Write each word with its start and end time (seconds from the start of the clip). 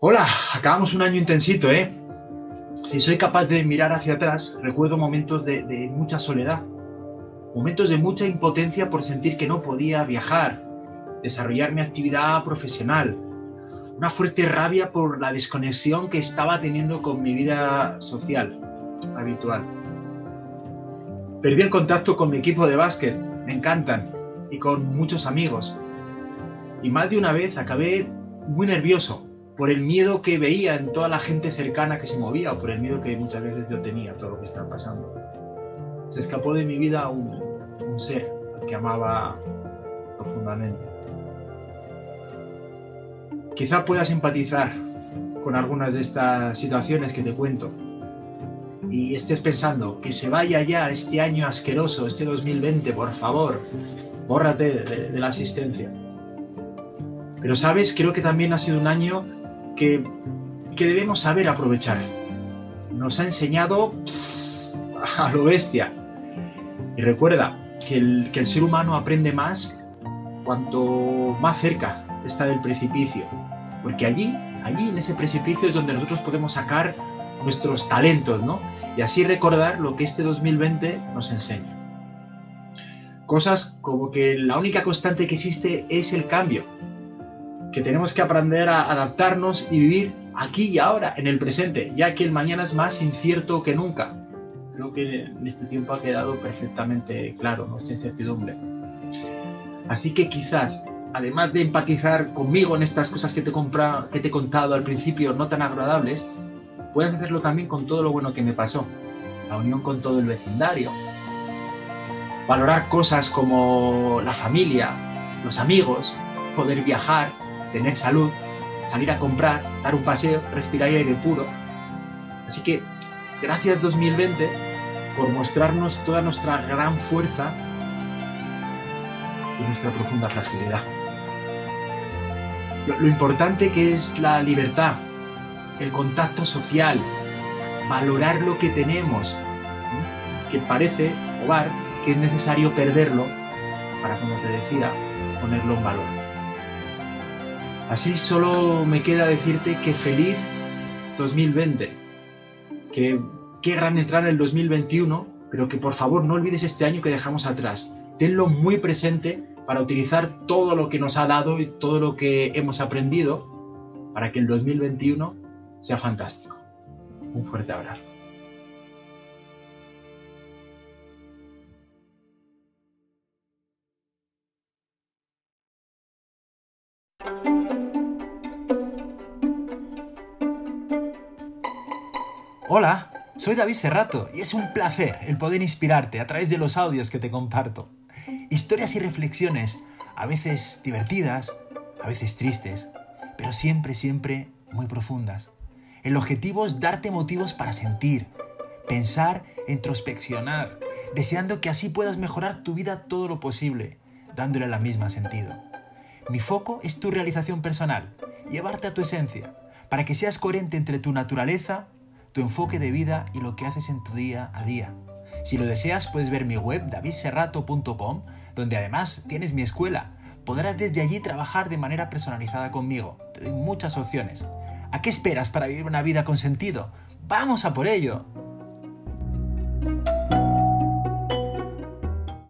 Hola, 0.00 0.28
acabamos 0.54 0.94
un 0.94 1.02
año 1.02 1.16
intensito, 1.16 1.72
¿eh? 1.72 1.92
Si 2.84 3.00
soy 3.00 3.18
capaz 3.18 3.46
de 3.46 3.64
mirar 3.64 3.92
hacia 3.92 4.14
atrás, 4.14 4.56
recuerdo 4.62 4.96
momentos 4.96 5.44
de, 5.44 5.64
de, 5.64 5.88
mucha 5.88 6.20
soledad, 6.20 6.62
momentos 7.52 7.88
de 7.88 7.98
mucha 7.98 8.24
impotencia 8.24 8.90
por 8.90 9.02
sentir 9.02 9.36
que 9.36 9.48
no 9.48 9.60
podía 9.60 10.04
viajar, 10.04 10.62
desarrollar 11.24 11.72
mi 11.72 11.80
actividad 11.80 12.44
profesional, 12.44 13.16
una 13.96 14.08
fuerte 14.08 14.46
rabia 14.46 14.92
por 14.92 15.20
la 15.20 15.32
desconexión 15.32 16.08
que 16.08 16.18
estaba 16.18 16.60
teniendo 16.60 17.02
con 17.02 17.20
mi 17.20 17.34
vida 17.34 18.00
social 18.00 18.56
habitual. 19.16 19.64
Perdí 21.42 21.62
el 21.62 21.70
contacto 21.70 22.16
con 22.16 22.30
mi 22.30 22.36
equipo 22.36 22.68
de 22.68 22.76
básquet, 22.76 23.16
me 23.46 23.52
encantan, 23.52 24.12
y 24.52 24.60
con 24.60 24.96
muchos 24.96 25.26
amigos. 25.26 25.76
Y 26.84 26.90
más 26.90 27.10
de 27.10 27.18
una 27.18 27.32
vez 27.32 27.58
acabé 27.58 28.06
muy 28.46 28.68
nervioso, 28.68 29.27
por 29.58 29.70
el 29.72 29.80
miedo 29.80 30.22
que 30.22 30.38
veía 30.38 30.76
en 30.76 30.92
toda 30.92 31.08
la 31.08 31.18
gente 31.18 31.50
cercana 31.50 31.98
que 31.98 32.06
se 32.06 32.16
movía 32.16 32.52
o 32.52 32.58
por 32.60 32.70
el 32.70 32.78
miedo 32.78 33.02
que 33.02 33.16
muchas 33.16 33.42
veces 33.42 33.66
yo 33.68 33.80
tenía 33.82 34.12
a 34.12 34.14
todo 34.14 34.30
lo 34.30 34.38
que 34.38 34.44
estaba 34.44 34.70
pasando. 34.70 35.12
Se 36.10 36.20
escapó 36.20 36.54
de 36.54 36.64
mi 36.64 36.78
vida 36.78 37.08
un, 37.08 37.28
un 37.84 37.98
ser 37.98 38.30
que 38.68 38.76
amaba 38.76 39.36
profundamente. 40.16 40.78
Quizá 43.56 43.84
puedas 43.84 44.10
empatizar 44.10 44.72
con 45.42 45.56
algunas 45.56 45.92
de 45.92 46.02
estas 46.02 46.56
situaciones 46.56 47.12
que 47.12 47.24
te 47.24 47.34
cuento 47.34 47.72
y 48.88 49.16
estés 49.16 49.40
pensando 49.40 50.00
que 50.00 50.12
se 50.12 50.28
vaya 50.28 50.62
ya 50.62 50.88
este 50.88 51.20
año 51.20 51.48
asqueroso, 51.48 52.06
este 52.06 52.24
2020, 52.24 52.92
por 52.92 53.10
favor, 53.10 53.60
bórrate 54.28 54.84
de, 54.84 55.08
de 55.08 55.18
la 55.18 55.28
asistencia. 55.28 55.92
Pero 57.40 57.56
sabes, 57.56 57.92
creo 57.92 58.12
que 58.12 58.20
también 58.20 58.52
ha 58.52 58.58
sido 58.58 58.78
un 58.78 58.86
año 58.86 59.37
que, 59.78 60.02
debemos 60.76 61.20
saber 61.20 61.48
aprovechar. 61.48 61.98
Nos 62.92 63.18
ha 63.20 63.24
enseñado 63.24 63.94
a 65.16 65.32
lo 65.32 65.44
bestia. 65.44 65.92
Y 66.96 67.02
recuerda 67.02 67.56
que 67.86 67.96
el, 67.96 68.30
que 68.32 68.40
el 68.40 68.46
ser 68.46 68.64
humano 68.64 68.96
aprende 68.96 69.32
más 69.32 69.78
cuanto 70.44 71.36
más 71.40 71.60
cerca 71.60 72.04
está 72.26 72.46
del 72.46 72.60
precipicio. 72.60 73.24
Porque 73.82 74.06
allí, 74.06 74.34
allí 74.64 74.88
en 74.88 74.98
ese 74.98 75.14
precipicio 75.14 75.68
es 75.68 75.74
donde 75.74 75.92
nosotros 75.92 76.20
podemos 76.20 76.54
sacar 76.54 76.96
nuestros 77.44 77.88
talentos, 77.88 78.42
¿no? 78.42 78.60
Y 78.96 79.02
así 79.02 79.24
recordar 79.24 79.78
lo 79.78 79.96
que 79.96 80.04
este 80.04 80.22
2020 80.24 81.00
nos 81.14 81.30
enseña. 81.30 81.76
Cosas 83.26 83.76
como 83.80 84.10
que 84.10 84.36
la 84.38 84.58
única 84.58 84.82
constante 84.82 85.26
que 85.26 85.34
existe 85.34 85.86
es 85.88 86.12
el 86.12 86.26
cambio 86.26 86.64
que 87.72 87.82
tenemos 87.82 88.14
que 88.14 88.22
aprender 88.22 88.68
a 88.68 88.90
adaptarnos 88.90 89.68
y 89.70 89.80
vivir 89.80 90.14
aquí 90.34 90.68
y 90.68 90.78
ahora, 90.78 91.14
en 91.16 91.26
el 91.26 91.38
presente, 91.38 91.92
ya 91.96 92.14
que 92.14 92.24
el 92.24 92.32
mañana 92.32 92.62
es 92.62 92.74
más 92.74 93.02
incierto 93.02 93.62
que 93.62 93.74
nunca. 93.74 94.14
Creo 94.74 94.92
que 94.92 95.22
en 95.24 95.46
este 95.46 95.66
tiempo 95.66 95.92
ha 95.92 96.00
quedado 96.00 96.36
perfectamente 96.36 97.34
claro 97.38 97.66
nuestra 97.66 97.94
incertidumbre. 97.94 98.56
Así 99.88 100.14
que 100.14 100.28
quizás, 100.28 100.80
además 101.12 101.52
de 101.52 101.62
empatizar 101.62 102.32
conmigo 102.32 102.76
en 102.76 102.82
estas 102.82 103.10
cosas 103.10 103.34
que 103.34 103.42
te, 103.42 103.50
compra, 103.50 104.08
que 104.12 104.20
te 104.20 104.28
he 104.28 104.30
contado 104.30 104.74
al 104.74 104.84
principio 104.84 105.32
no 105.32 105.48
tan 105.48 105.62
agradables, 105.62 106.28
puedes 106.94 107.14
hacerlo 107.14 107.40
también 107.40 107.68
con 107.68 107.86
todo 107.86 108.02
lo 108.02 108.12
bueno 108.12 108.32
que 108.32 108.42
me 108.42 108.52
pasó. 108.52 108.86
La 109.48 109.56
unión 109.56 109.80
con 109.80 110.00
todo 110.00 110.20
el 110.20 110.26
vecindario. 110.26 110.90
Valorar 112.46 112.88
cosas 112.88 113.30
como 113.30 114.20
la 114.24 114.32
familia, 114.32 114.92
los 115.44 115.58
amigos, 115.58 116.14
poder 116.54 116.82
viajar, 116.82 117.32
tener 117.72 117.96
salud, 117.96 118.30
salir 118.88 119.10
a 119.10 119.18
comprar, 119.18 119.62
dar 119.82 119.94
un 119.94 120.04
paseo, 120.04 120.42
respirar 120.52 120.88
aire 120.88 121.14
puro. 121.16 121.46
Así 122.46 122.60
que 122.62 122.82
gracias 123.42 123.80
2020 123.80 124.48
por 125.16 125.28
mostrarnos 125.30 126.02
toda 126.04 126.22
nuestra 126.22 126.62
gran 126.62 126.96
fuerza 126.98 127.52
y 129.58 129.62
nuestra 129.64 129.90
profunda 129.90 130.28
fragilidad. 130.28 130.80
Lo, 132.86 133.06
importante 133.06 133.70
que 133.70 133.92
es 133.92 134.18
la 134.18 134.42
libertad, 134.42 134.94
el 135.78 135.90
contacto 135.90 136.46
social, 136.46 136.98
valorar 137.88 138.40
lo 138.40 138.58
que 138.58 138.70
tenemos, 138.70 139.36
que 140.50 140.58
parece, 140.60 141.12
Ovar, 141.44 141.68
que 142.04 142.12
es 142.12 142.16
necesario 142.16 142.72
perderlo 142.72 143.26
para, 144.00 144.16
como 144.18 144.36
te 144.36 144.48
decía, 144.48 144.90
ponerlo 145.40 145.74
en 145.74 145.84
valor. 145.84 146.27
Así 147.88 148.18
solo 148.18 148.84
me 148.84 149.02
queda 149.02 149.26
decirte 149.26 149.74
que 149.82 149.94
feliz 149.94 150.36
2020, 151.16 151.88
que 152.92 153.18
qué 153.62 153.74
gran 153.74 153.98
entrar 153.98 154.24
en 154.24 154.30
el 154.30 154.38
2021, 154.38 155.26
pero 155.50 155.68
que 155.68 155.78
por 155.78 155.94
favor 155.94 156.22
no 156.22 156.34
olvides 156.34 156.62
este 156.64 156.84
año 156.84 157.00
que 157.00 157.08
dejamos 157.08 157.46
atrás. 157.46 157.90
Tenlo 158.18 158.46
muy 158.46 158.76
presente 158.76 159.42
para 159.66 159.80
utilizar 159.80 160.46
todo 160.46 160.76
lo 160.76 160.90
que 160.90 160.98
nos 160.98 161.16
ha 161.16 161.26
dado 161.26 161.60
y 161.60 161.66
todo 161.66 161.98
lo 161.98 162.14
que 162.14 162.52
hemos 162.54 162.82
aprendido 162.82 163.46
para 164.12 164.32
que 164.32 164.40
el 164.40 164.46
2021 164.46 165.34
sea 165.80 165.96
fantástico. 165.96 166.56
Un 167.32 167.46
fuerte 167.46 167.72
abrazo. 167.72 168.17
Hola, 182.70 183.10
soy 183.38 183.54
David 183.54 183.72
Serrato 183.72 184.28
y 184.34 184.42
es 184.42 184.52
un 184.52 184.74
placer 184.74 185.20
el 185.22 185.38
poder 185.38 185.62
inspirarte 185.62 186.20
a 186.20 186.26
través 186.26 186.50
de 186.50 186.58
los 186.58 186.76
audios 186.76 187.08
que 187.08 187.18
te 187.18 187.30
comparto. 187.30 187.88
Historias 188.50 188.94
y 188.94 188.98
reflexiones, 188.98 189.78
a 190.14 190.26
veces 190.26 190.82
divertidas, 190.84 191.50
a 192.02 192.06
veces 192.06 192.36
tristes, 192.36 192.90
pero 193.38 193.54
siempre, 193.54 193.94
siempre 193.94 194.48
muy 194.70 194.84
profundas. 194.84 195.50
El 196.02 196.14
objetivo 196.14 196.66
es 196.66 196.78
darte 196.78 197.10
motivos 197.10 197.54
para 197.54 197.72
sentir, 197.72 198.26
pensar, 198.86 199.44
introspeccionar, 199.66 200.78
deseando 201.14 201.62
que 201.62 201.70
así 201.70 201.88
puedas 201.88 202.18
mejorar 202.18 202.62
tu 202.64 202.74
vida 202.74 203.04
todo 203.04 203.28
lo 203.28 203.40
posible, 203.40 203.96
dándole 204.36 204.66
la 204.66 204.78
misma 204.78 205.08
sentido. 205.08 205.56
Mi 206.28 206.38
foco 206.38 206.80
es 206.82 207.00
tu 207.00 207.10
realización 207.10 207.62
personal, 207.62 208.14
llevarte 208.50 208.88
a 208.88 208.92
tu 208.92 209.00
esencia, 209.00 209.54
para 209.88 210.04
que 210.04 210.14
seas 210.14 210.36
coherente 210.36 210.76
entre 210.76 210.98
tu 210.98 211.12
naturaleza 211.12 211.88
tu 212.32 212.40
enfoque 212.40 212.78
de 212.78 212.90
vida 212.90 213.26
y 213.32 213.40
lo 213.40 213.56
que 213.56 213.66
haces 213.66 213.88
en 213.88 214.02
tu 214.02 214.14
día 214.14 214.50
a 214.54 214.64
día. 214.64 214.94
Si 215.44 215.56
lo 215.56 215.66
deseas, 215.66 216.06
puedes 216.08 216.30
ver 216.30 216.44
mi 216.44 216.56
web 216.56 216.90
davidserrato.com, 216.90 218.22
donde 218.54 218.76
además 218.76 219.24
tienes 219.28 219.52
mi 219.52 219.62
escuela. 219.62 220.12
Podrás 220.44 220.76
desde 220.76 221.00
allí 221.00 221.20
trabajar 221.20 221.68
de 221.68 221.78
manera 221.78 222.10
personalizada 222.10 222.70
conmigo. 222.70 223.18
Te 223.34 223.40
doy 223.40 223.52
muchas 223.52 223.96
opciones. 223.96 224.46
¿A 224.90 225.02
qué 225.02 225.10
esperas 225.10 225.50
para 225.50 225.66
vivir 225.66 225.84
una 225.84 226.02
vida 226.02 226.24
con 226.24 226.38
sentido? 226.38 226.90
¡Vamos 227.26 227.64
a 227.64 227.74
por 227.74 227.86
ello! 227.86 228.47